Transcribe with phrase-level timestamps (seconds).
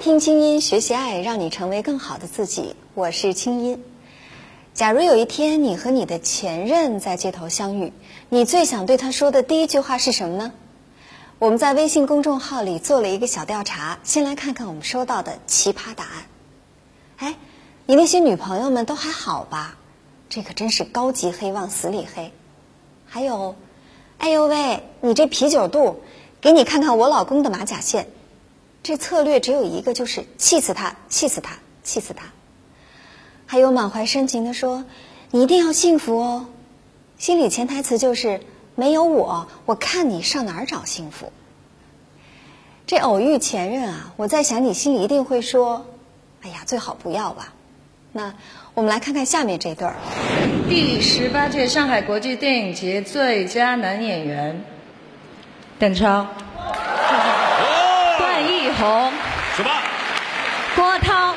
[0.00, 2.76] 听清音，学习爱，让你成为更好的自己。
[2.94, 3.82] 我是清音。
[4.74, 7.92] 假如有一天你和你的前任在街头相遇，
[8.28, 10.52] 你最想对他说的第一句话是什么呢？
[11.38, 16.24] 我们在微信公众号里做了一个小调查，先来看看我们收到的奇葩答案。
[17.16, 17.34] 哎，
[17.86, 19.76] 你那些女朋友们都还好吧？
[20.34, 22.32] 这可真是高级黑往死里黑。
[23.04, 23.54] 还有，
[24.16, 26.00] 哎呦喂，你这啤酒肚，
[26.40, 28.08] 给你看看我老公的马甲线。
[28.82, 32.32] 这策略只有一个，就是气死他，气死他，气死他。
[33.44, 34.86] 还有满怀深情的说
[35.30, 36.46] ：“你一定要幸福哦。”
[37.18, 38.40] 心里潜台词就是
[38.74, 41.30] ：“没有我，我看你上哪儿找幸福。”
[42.88, 45.84] 这偶遇前任啊，我在想你心里一定会说
[46.40, 47.52] ：“哎呀，最好不要吧。”
[48.12, 48.34] 那
[48.74, 49.94] 我们来看看下面这对儿。
[50.68, 54.64] 第十八届上海国际电影节最佳男演员，
[55.78, 56.26] 邓超、
[58.18, 59.12] 段奕宏、
[59.56, 59.70] 什么？
[60.76, 61.34] 郭涛。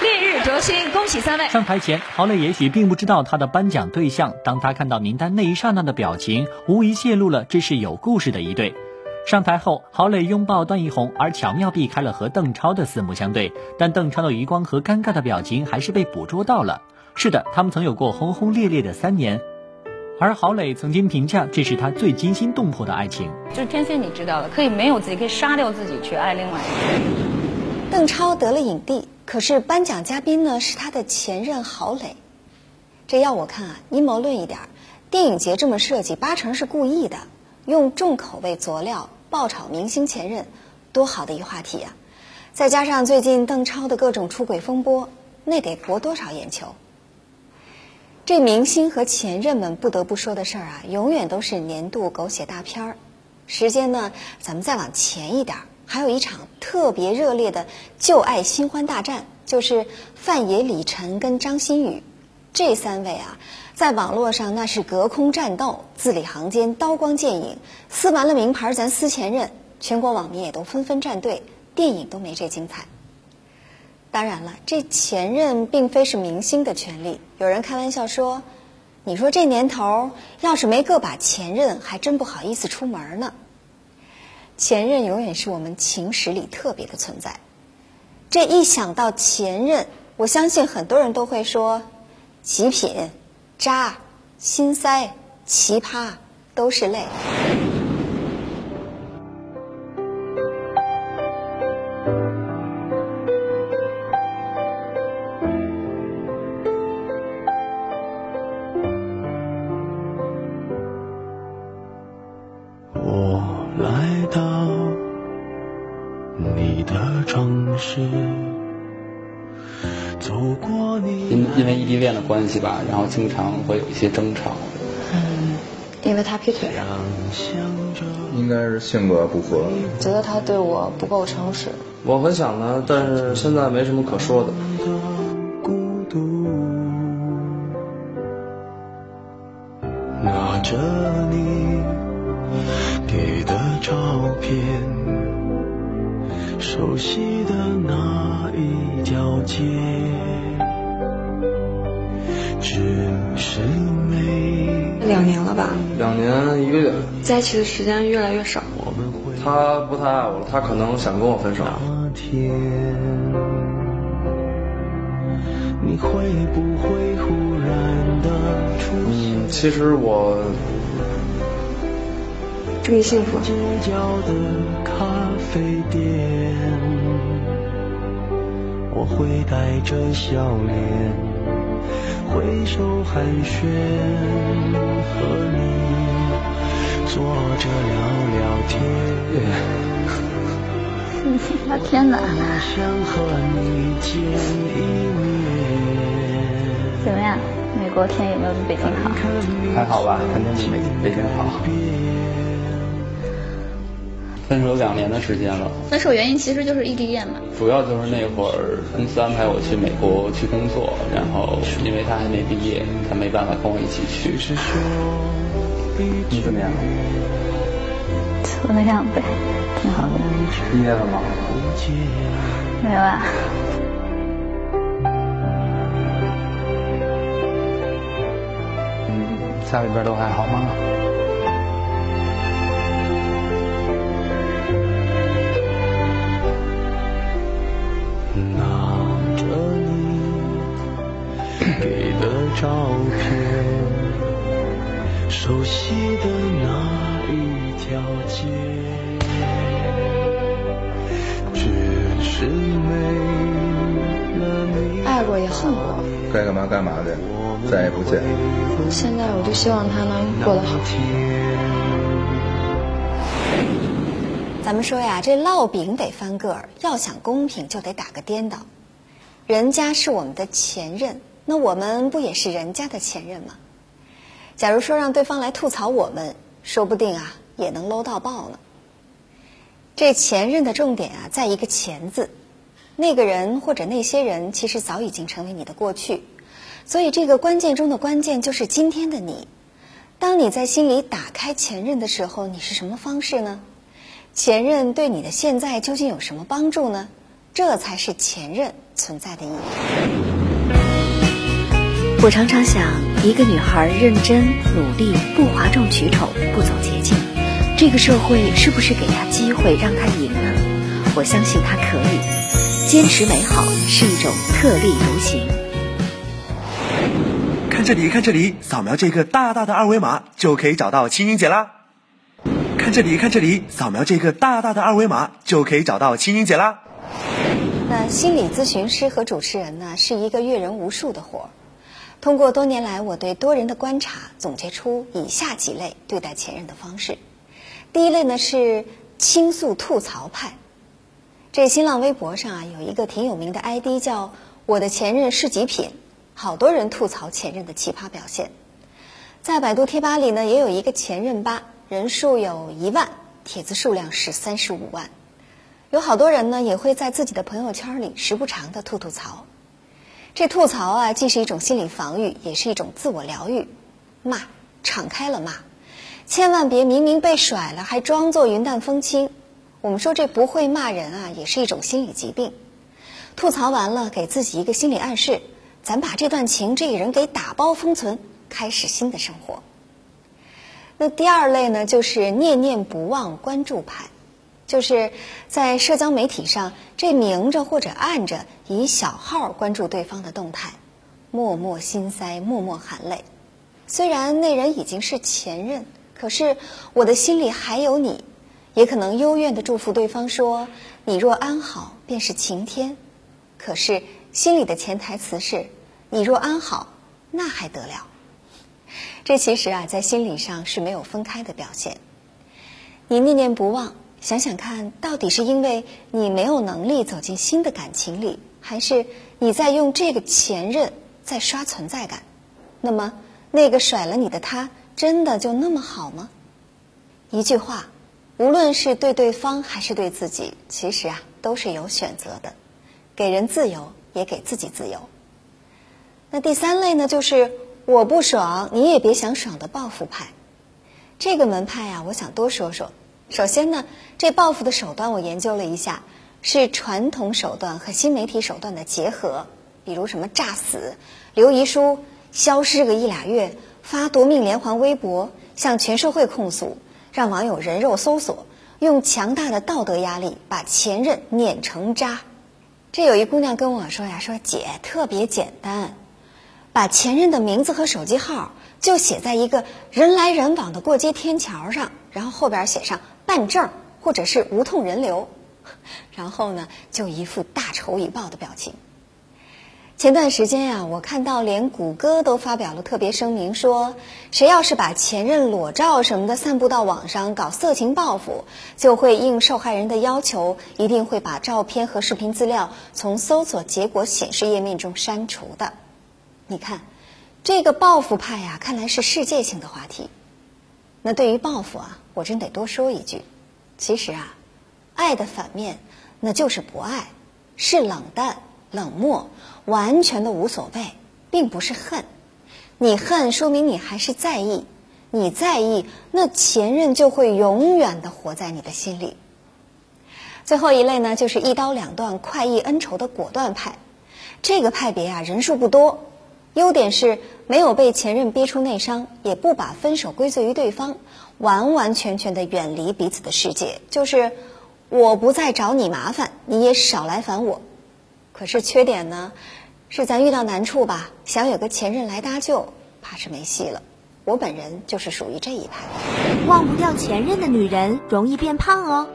[0.00, 1.48] 烈日灼心，恭喜三位！
[1.48, 4.32] 上台前，郝蕾也许并不知道他的颁奖对象。
[4.44, 8.74] 当他看到名单那一刹那的表情，无疑泄露了这是有故事的一对。
[9.24, 13.52] 上台后，郝蕾拥抱段奕宏，而巧妙避开了和邓超的四目相对。
[13.78, 16.82] 但邓超的余光和尴尬的表情还是被捕捉到了。
[17.14, 19.40] 是的，他们曾有过轰轰烈烈的三年，
[20.18, 23.30] 而郝蕾曾经评价这是他最惊心动魄的爱情。
[23.50, 27.02] 就是天蝎，你知道的，可以没有自己，可以杀掉自己去爱另外一个人。
[27.90, 29.08] 邓超得了影帝。
[29.24, 32.16] 可是颁奖嘉宾呢是他的前任郝蕾，
[33.06, 34.58] 这要我看啊，阴谋论一点，
[35.10, 37.18] 电影节这么设计八成是故意的，
[37.64, 40.46] 用重口味佐料爆炒明星前任，
[40.92, 41.94] 多好的一话题啊！
[42.52, 45.08] 再加上最近邓超的各种出轨风波，
[45.44, 46.74] 那得博多少眼球？
[48.24, 52.96] 这明星和前任们不得不说的事儿啊，永远都是年度狗血大片儿。
[53.46, 55.56] 时间呢，咱们再往前一点。
[55.84, 57.66] 还有一场特别热烈的
[57.98, 62.02] 旧爱新欢大战，就是范爷、李晨跟张馨予
[62.54, 63.38] 这三位啊，
[63.74, 67.56] 在网络上那是隔空战斗，字里行间刀光剑影，
[67.88, 69.50] 撕完了名牌咱撕前任，
[69.80, 71.42] 全国网民也都纷纷站队，
[71.74, 72.84] 电影都没这精彩。
[74.10, 78.42] 当然了，这前任并非是明星的权利，有人开玩笑说
[79.04, 80.10] ：“你说这年头
[80.42, 83.32] 要是没个把前任，还真不好意思出门呢。”
[84.58, 87.40] 前任永远是我们情史里特别的存在。
[88.28, 89.86] 这一想到前任，
[90.18, 91.82] 我相信很多人都会说：
[92.42, 93.10] 极品、
[93.62, 93.94] 渣、
[94.38, 95.14] 心塞、
[95.46, 96.08] 奇葩，
[96.52, 97.06] 都是泪。
[122.32, 124.52] 关系吧，然后经常会有一些争吵。
[125.12, 125.54] 嗯，
[126.02, 126.70] 因为他劈腿。
[128.34, 129.66] 应该是性格不合。
[130.00, 131.68] 觉得他对我不够诚实。
[132.06, 134.50] 我很想他，但是现在没什么可说的。
[140.24, 140.78] 拿着
[141.30, 141.82] 你
[143.06, 143.52] 给的
[143.82, 143.92] 照
[144.40, 144.56] 片，
[146.58, 147.54] 熟悉的
[147.86, 149.58] 那一条街。
[152.62, 152.78] 只
[153.36, 153.60] 是
[154.08, 154.16] 美。
[155.06, 155.70] 两年了吧？
[155.98, 156.92] 两年一个月。
[157.22, 158.62] 在一起的时间越来越少。
[159.44, 161.64] 他不太爱我了，他可能想跟我分手。
[165.84, 166.08] 你会
[166.54, 167.68] 不会忽然
[168.22, 168.30] 的
[168.78, 169.34] 出现？
[169.34, 170.38] 嗯，其实我
[172.84, 173.40] 祝你幸福。
[173.40, 173.90] 街角
[174.24, 174.32] 的
[174.84, 175.04] 咖
[175.52, 176.54] 啡店，
[178.94, 181.31] 我会带着笑脸。
[182.32, 183.60] 挥手寒暄，
[185.12, 185.20] 和
[185.52, 185.56] 你
[187.06, 187.22] 坐
[187.58, 187.94] 着聊
[188.32, 188.72] 聊天。
[191.68, 192.18] 啊天哪！
[197.04, 197.36] 怎么样？
[197.78, 199.10] 美国天有没有比北京好？
[199.74, 200.70] 还好吧，肯定比
[201.02, 201.60] 北京好。
[204.52, 205.70] 分手两年的时间了。
[205.88, 207.36] 分手原因其实就是异地恋嘛。
[207.58, 214.36] 主要就是那会儿公司安排我去美国去工作，然后因为他还没毕业，他没办法跟我一起去。
[216.28, 216.70] 你怎么样？
[218.44, 219.22] 就那样呗，
[219.80, 220.20] 挺好的。
[220.70, 221.22] 毕业了吗？
[222.84, 223.22] 没有啊。
[229.72, 230.68] 家里边都还好吗？
[241.82, 242.28] 给的
[242.60, 243.26] 照片，
[245.28, 246.26] 熟悉的
[246.62, 246.68] 那
[247.28, 248.46] 一条街，
[251.52, 251.60] 只
[252.22, 252.94] 是没
[254.38, 255.04] 了你。
[255.04, 255.98] 爱过也恨过，
[256.32, 257.16] 该干嘛干嘛的，
[257.68, 258.22] 再也不见。
[258.88, 260.78] 现在我就希望他能过得好。
[264.62, 268.58] 咱们说呀，这烙饼得翻个儿，要想公平就得打个颠倒。
[269.48, 273.54] 人家是我们的前任，那我们不也是人家的前任吗？
[274.56, 278.58] 假如说让对方来吐槽我们，说不定啊也能搂到爆呢。
[279.96, 282.30] 这前任的重点啊，在一个“前”字。
[282.94, 286.22] 那个人或者那些人，其实早已经成为你的过去，
[286.84, 289.48] 所以这个关键中的关键就是今天的你。
[290.18, 293.60] 当你在心里打开前任的时候，你是什么方式呢？
[294.34, 297.08] 前任对你的现在究竟有什么帮助呢？
[297.54, 300.51] 这才是前任存在的意义。
[302.24, 302.80] 我常常想，
[303.24, 304.44] 一个女孩认真
[304.76, 307.16] 努力，不哗众取宠，不走捷径，
[307.76, 310.38] 这个社会是不是给她机会让她赢呢？
[311.16, 312.88] 我相信她可以。
[312.88, 315.48] 坚持美好是一种特立独行。
[317.68, 321.72] 看这里，看这里，扫描这个大大的二维码就可以找到青音姐啦。
[322.78, 326.82] 看这里，看这里，扫描这个大大的二维码就可以找到青音姐啦。
[327.90, 331.48] 那心理咨询师和主持人呢，是一个阅人无数的活儿。
[332.22, 337.18] 通过多年来我对多人的观察，总结出以下几类对待前任的方式。
[337.92, 338.84] 第一类呢是
[339.18, 340.54] 倾诉吐槽派。
[341.50, 344.34] 这新浪微博上啊有一个挺有名的 ID 叫
[344.66, 345.90] “我的前任是极品”，
[346.32, 348.52] 好多人吐槽前任的奇葩表现。
[349.42, 353.10] 在百度贴吧里呢也有一个前任吧，人数有一万，
[353.42, 355.10] 帖子数量是三十五万。
[355.90, 359.44] 有好多人呢也会在自己的朋友圈里时不常的吐吐槽。
[360.34, 363.68] 这吐槽啊，既是一种心理防御，也是一种自我疗愈。
[364.22, 364.40] 骂，
[364.82, 365.52] 敞开了骂，
[366.26, 369.28] 千万别明明被甩了还装作云淡风轻。
[369.82, 372.54] 我们说这不会骂人啊，也是一种心理疾病。
[373.36, 375.42] 吐槽完了，给自己一个心理暗示，
[375.82, 378.18] 咱把这段情、这个人给打包封存，
[378.48, 379.62] 开始新的生活。
[380.96, 384.04] 那第二类呢，就是念念不忘关注派。
[384.72, 385.12] 就是
[385.48, 390.70] 在社交媒体上，这明着或者暗着以小号关注对方的动态，
[391.30, 393.22] 默默心塞，默默含泪。
[393.86, 395.84] 虽然那人已经是前任，
[396.14, 396.56] 可是
[396.94, 398.24] 我的心里还有你，
[398.72, 400.66] 也可能幽怨的祝福对方说
[401.04, 402.96] ：“你若安好，便是晴天。”
[403.62, 404.02] 可是
[404.32, 405.66] 心里的潜台词是
[406.08, 406.94] ：“你若安好，
[407.30, 408.06] 那还得了？”
[409.22, 411.98] 这其实啊，在心理上是没有分开的表现。
[413.08, 413.92] 你念念不忘。
[414.22, 419.04] 想想看，到底是因为你没有能力走进新的感情里，还是
[419.40, 420.92] 你在用这个前任
[421.24, 422.22] 在刷存在感？
[422.80, 423.14] 那么，
[423.50, 426.30] 那个甩了你的他，真的就那么好吗？
[427.30, 427.88] 一句话，
[428.36, 432.52] 无论是对对方还是对自己，其实啊都是有选择的，
[433.16, 435.00] 给人自由，也给自己自由。
[436.30, 437.50] 那第三类呢，就是
[437.86, 440.28] 我不爽，你也别想爽的报复派。
[441.18, 442.92] 这个门派啊，我想多说说。
[443.32, 443.86] 首先呢，
[444.18, 446.02] 这报复的手段我研究了一下，
[446.42, 449.46] 是传统手段和新媒体手段的结合。
[449.86, 450.98] 比如什么诈死、
[451.32, 451.98] 留遗书、
[452.30, 456.76] 消失个一俩月、发夺命连环微博，向全社会控诉，
[457.10, 458.44] 让网友人肉搜索，
[458.80, 462.20] 用强大的道德压力把前任碾成渣。
[462.92, 465.96] 这有一姑娘跟我说呀，说姐特别简单，
[466.74, 473.00] 把前任的名字和手机号就写在一个人来人往的过街天桥上，然后后边写上。
[473.32, 473.70] 办证
[474.02, 475.26] 或者是无痛人流，
[476.14, 478.74] 然后呢，就一副大仇已报的表情。
[479.96, 483.94] 前段时间呀，我看到连谷歌都发表了特别声明，说
[484.32, 488.44] 谁要是把前任裸照什么的散布到网上搞色情报复，
[488.76, 495.72] 就会应受害人的要求，一定会把照片和视频资料从搜索结果显示页面中删除的。
[496.48, 496.82] 你看，
[497.44, 500.10] 这个报复派呀，看来是世界性的话题。
[501.02, 501.98] 那对于报复啊。
[502.14, 503.22] 我真得多说一句，
[503.78, 504.34] 其实啊，
[504.94, 505.78] 爱的反面
[506.20, 507.06] 那就是不爱，
[507.56, 508.36] 是冷淡、
[508.70, 509.30] 冷漠，
[509.64, 510.84] 完全的无所谓，
[511.30, 512.04] 并不是恨。
[512.76, 514.66] 你恨说明你还是在意，
[515.10, 519.16] 你在意，那前任就会永远的活在你的心里。
[520.44, 523.78] 最后一类呢，就是一刀两断、快意恩仇的果断派。
[524.42, 526.04] 这个派别啊，人数不多，
[526.54, 530.96] 优点是没有被前任逼出内伤，也不把分手归罪于对方，
[531.38, 534.32] 完完全全的远离彼此的世界，就是
[534.90, 537.62] 我不再找你麻烦，你也少来烦我。
[538.34, 539.32] 可是缺点呢，
[539.88, 543.80] 是咱遇到难处吧，想有个前任来搭救，怕是没戏了。
[544.24, 545.84] 我本人就是属于这一派。
[546.46, 549.08] 忘不掉前任的女人容易变胖哦。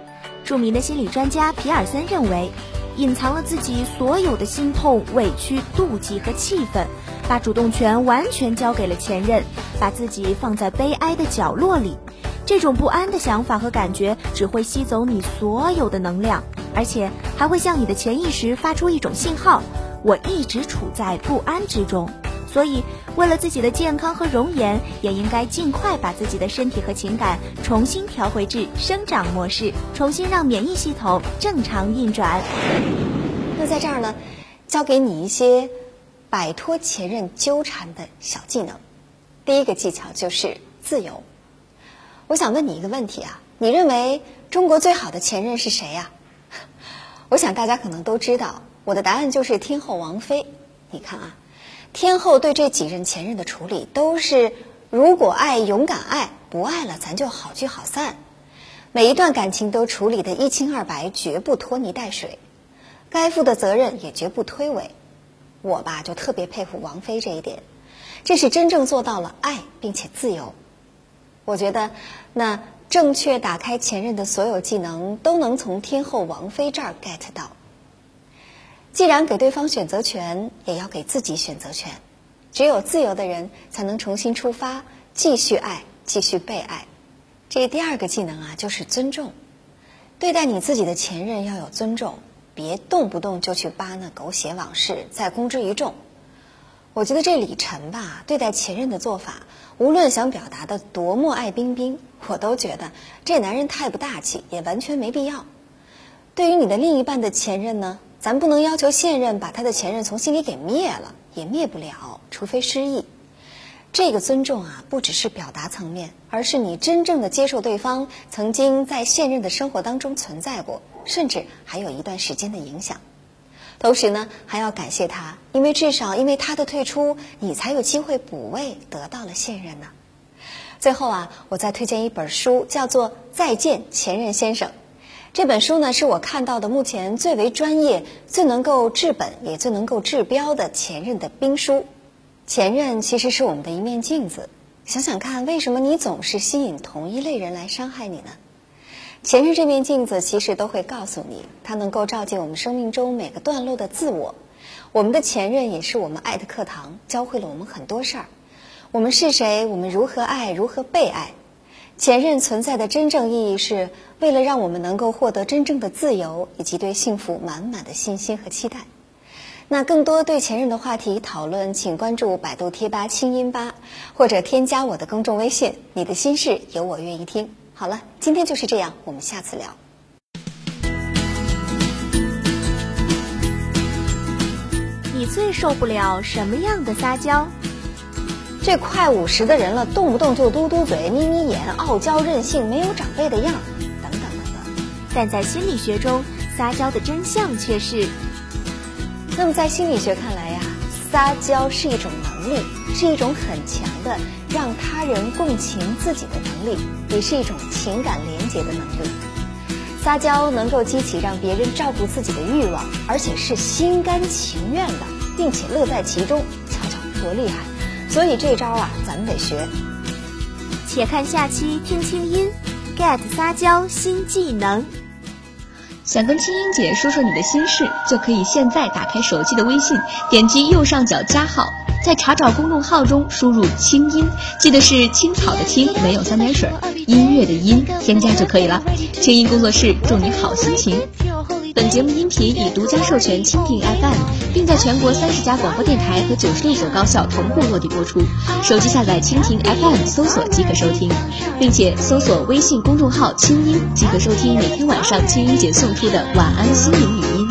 [0.44, 2.50] 著名的心理专家皮尔森认为。
[2.98, 6.88] 隐藏了自己所有的心痛、委屈、妒忌和气愤，
[7.28, 9.44] 把主动权完全交给了前任，
[9.80, 11.98] 把自己放在悲哀的角落里。
[12.46, 16.42] 这种不安的想法和感觉只会吸走你所有的能量，
[16.74, 19.62] 而且还会向你的潜意识发出一种信号：
[20.04, 22.10] 我一直处在不安之中。
[22.50, 22.82] 所以，
[23.18, 32.42] 为了自己的健康和容颜，也应该尽快把自己的身体和情感重新调回至生长模式，重新让免疫系统正常运转。
[33.60, 34.16] 那在这儿呢，
[34.68, 35.70] 教给你一些
[36.30, 38.80] 摆脱前任纠缠的小技能。
[39.46, 41.24] 第一个技巧就是自由。
[42.28, 46.12] 我想问你一个问题啊，你认为中国最好的前任是谁呀？
[47.30, 50.46] 我想大家可能都知道，我的答案就是天后王菲。
[50.92, 51.36] 你看啊。
[51.94, 54.54] 天后对这几任前任的处理都是：
[54.92, 58.18] 如果爱，勇敢爱；不爱了，咱就好聚好散。
[58.92, 62.38] 每一段感情都处理得一清二白，绝不拖泥带水，
[63.10, 64.90] 该负的责任也绝不推诿。
[65.62, 67.64] 我吧，就特别佩服王菲这一点，
[68.24, 70.54] 这是真正做到了爱并且自由。
[71.46, 71.92] 我觉得，
[72.34, 77.52] 那正确打开前任的所有技能，都能从天后王菲这儿 get 到。
[78.94, 81.92] 既然给对方选择权，也要给自己选择权。
[82.52, 84.84] 只有自由的人，才能重新出发，
[85.14, 86.86] 继续爱，继续被爱。
[87.50, 89.34] 这第二个技能啊，就是尊重。
[90.18, 92.18] 对待你自己的前任要有尊重，
[92.58, 95.94] 别动不动就去扒那狗血往事，再公之于众。
[96.96, 99.36] 我觉得这李晨吧，对待前任的做法，
[99.78, 102.92] 无论想表达的多么爱冰冰，我都觉得
[103.26, 105.46] 这男人太不大气，也完全没必要。
[106.34, 108.00] 对于你的另一半的前任呢？
[108.20, 113.06] 咱不能要求现任把他的前任从心里给灭了，也灭不了，除非失忆。
[113.98, 123.02] 这个尊重啊，不只是表达层面，而是你真正的接受对方曾经在现任的生活当中存在过，甚至还有一段时间的影响。
[123.80, 129.88] 同时呢，还要感谢他，因为至少因为他的退出，你才有机会补位，得到了现任呢。
[130.78, 134.70] 最后啊，我再推荐一本书，叫做《再见前任先生》。
[135.34, 141.84] 这本书呢，是我看到的目前最为专业、最能够治本也最能够治标的前任的兵书。
[142.48, 144.48] 前任其实是我们的一面镜子，
[144.86, 148.32] 想想看，为什么你总是吸引同一类人来伤害你呢？
[149.22, 154.34] 前任这面镜子其实都会告诉你，它能够照见我们生命中每个段落的自我。
[154.94, 158.26] 我们的前任也是我们爱的课堂，教会了我们很多事儿。
[158.94, 159.66] 我们是谁？
[159.66, 160.54] 我们如何爱？
[160.54, 161.32] 如何被爱？
[161.98, 163.90] 前任存在的真正意义，是
[164.22, 168.78] 为了让我们能够获得真正的自由，以及对幸福满满的信心和期待。
[169.70, 173.76] 那更多对前任的话题讨论，请关注百度贴吧“清音吧”，
[174.16, 175.74] 或者添加我的公众微信。
[175.92, 177.50] 你的心事，有我愿意听。
[177.74, 179.66] 好了，今天就是这样，我们下次聊。
[185.14, 187.46] 你最受不了什么样的撒娇？
[188.64, 193.54] 这快五十的人了，动不动就嘟嘟嘴、眯眯眼、傲娇任性、没有长辈的样，
[194.02, 194.86] 等等等等。
[195.14, 196.24] 但在心理学中，
[196.56, 198.08] 撒娇的真相却是：
[199.38, 200.60] 那么在心理学看来呀，
[201.12, 202.60] 撒娇是一种能力，
[202.96, 204.18] 是一种很强的
[204.50, 206.80] 让他人共情自己的能力，
[207.10, 209.10] 也是一种情感连接的能力。
[210.02, 215.06] 撒娇能够激起让别人照顾自己的欲望，而且是心甘情愿的，
[215.38, 216.44] 并且乐在其中。
[216.72, 217.58] 瞧瞧多厉害！
[218.10, 219.68] 所以这招啊，咱们得学。
[220.88, 222.50] 且看下期听清音
[222.98, 224.84] ，get 撒娇新技能。
[226.18, 229.96] 想跟青音姐说说你的心事，就可以现在打开手机的微信，
[230.32, 231.68] 点击右上角加号，
[232.04, 234.26] 在查找公众号中输入“青音”，
[234.60, 236.68] 记得是青草的青，没有三点水，
[237.06, 238.82] 音乐的音，添加就可以了。
[239.22, 241.00] 青音工作室祝你好心情。
[241.78, 248.20] 本节目音频已独家授权蜻蜓 FM，并在全国三十家广播电台和九十六所高校同步落地播出。
[248.64, 251.08] 手机下载蜻蜓 FM 搜索即可收听，
[251.60, 257.47] 并且搜索微信公众号“清音”即可收听每天晚上清音姐送出的晚安心灵语音。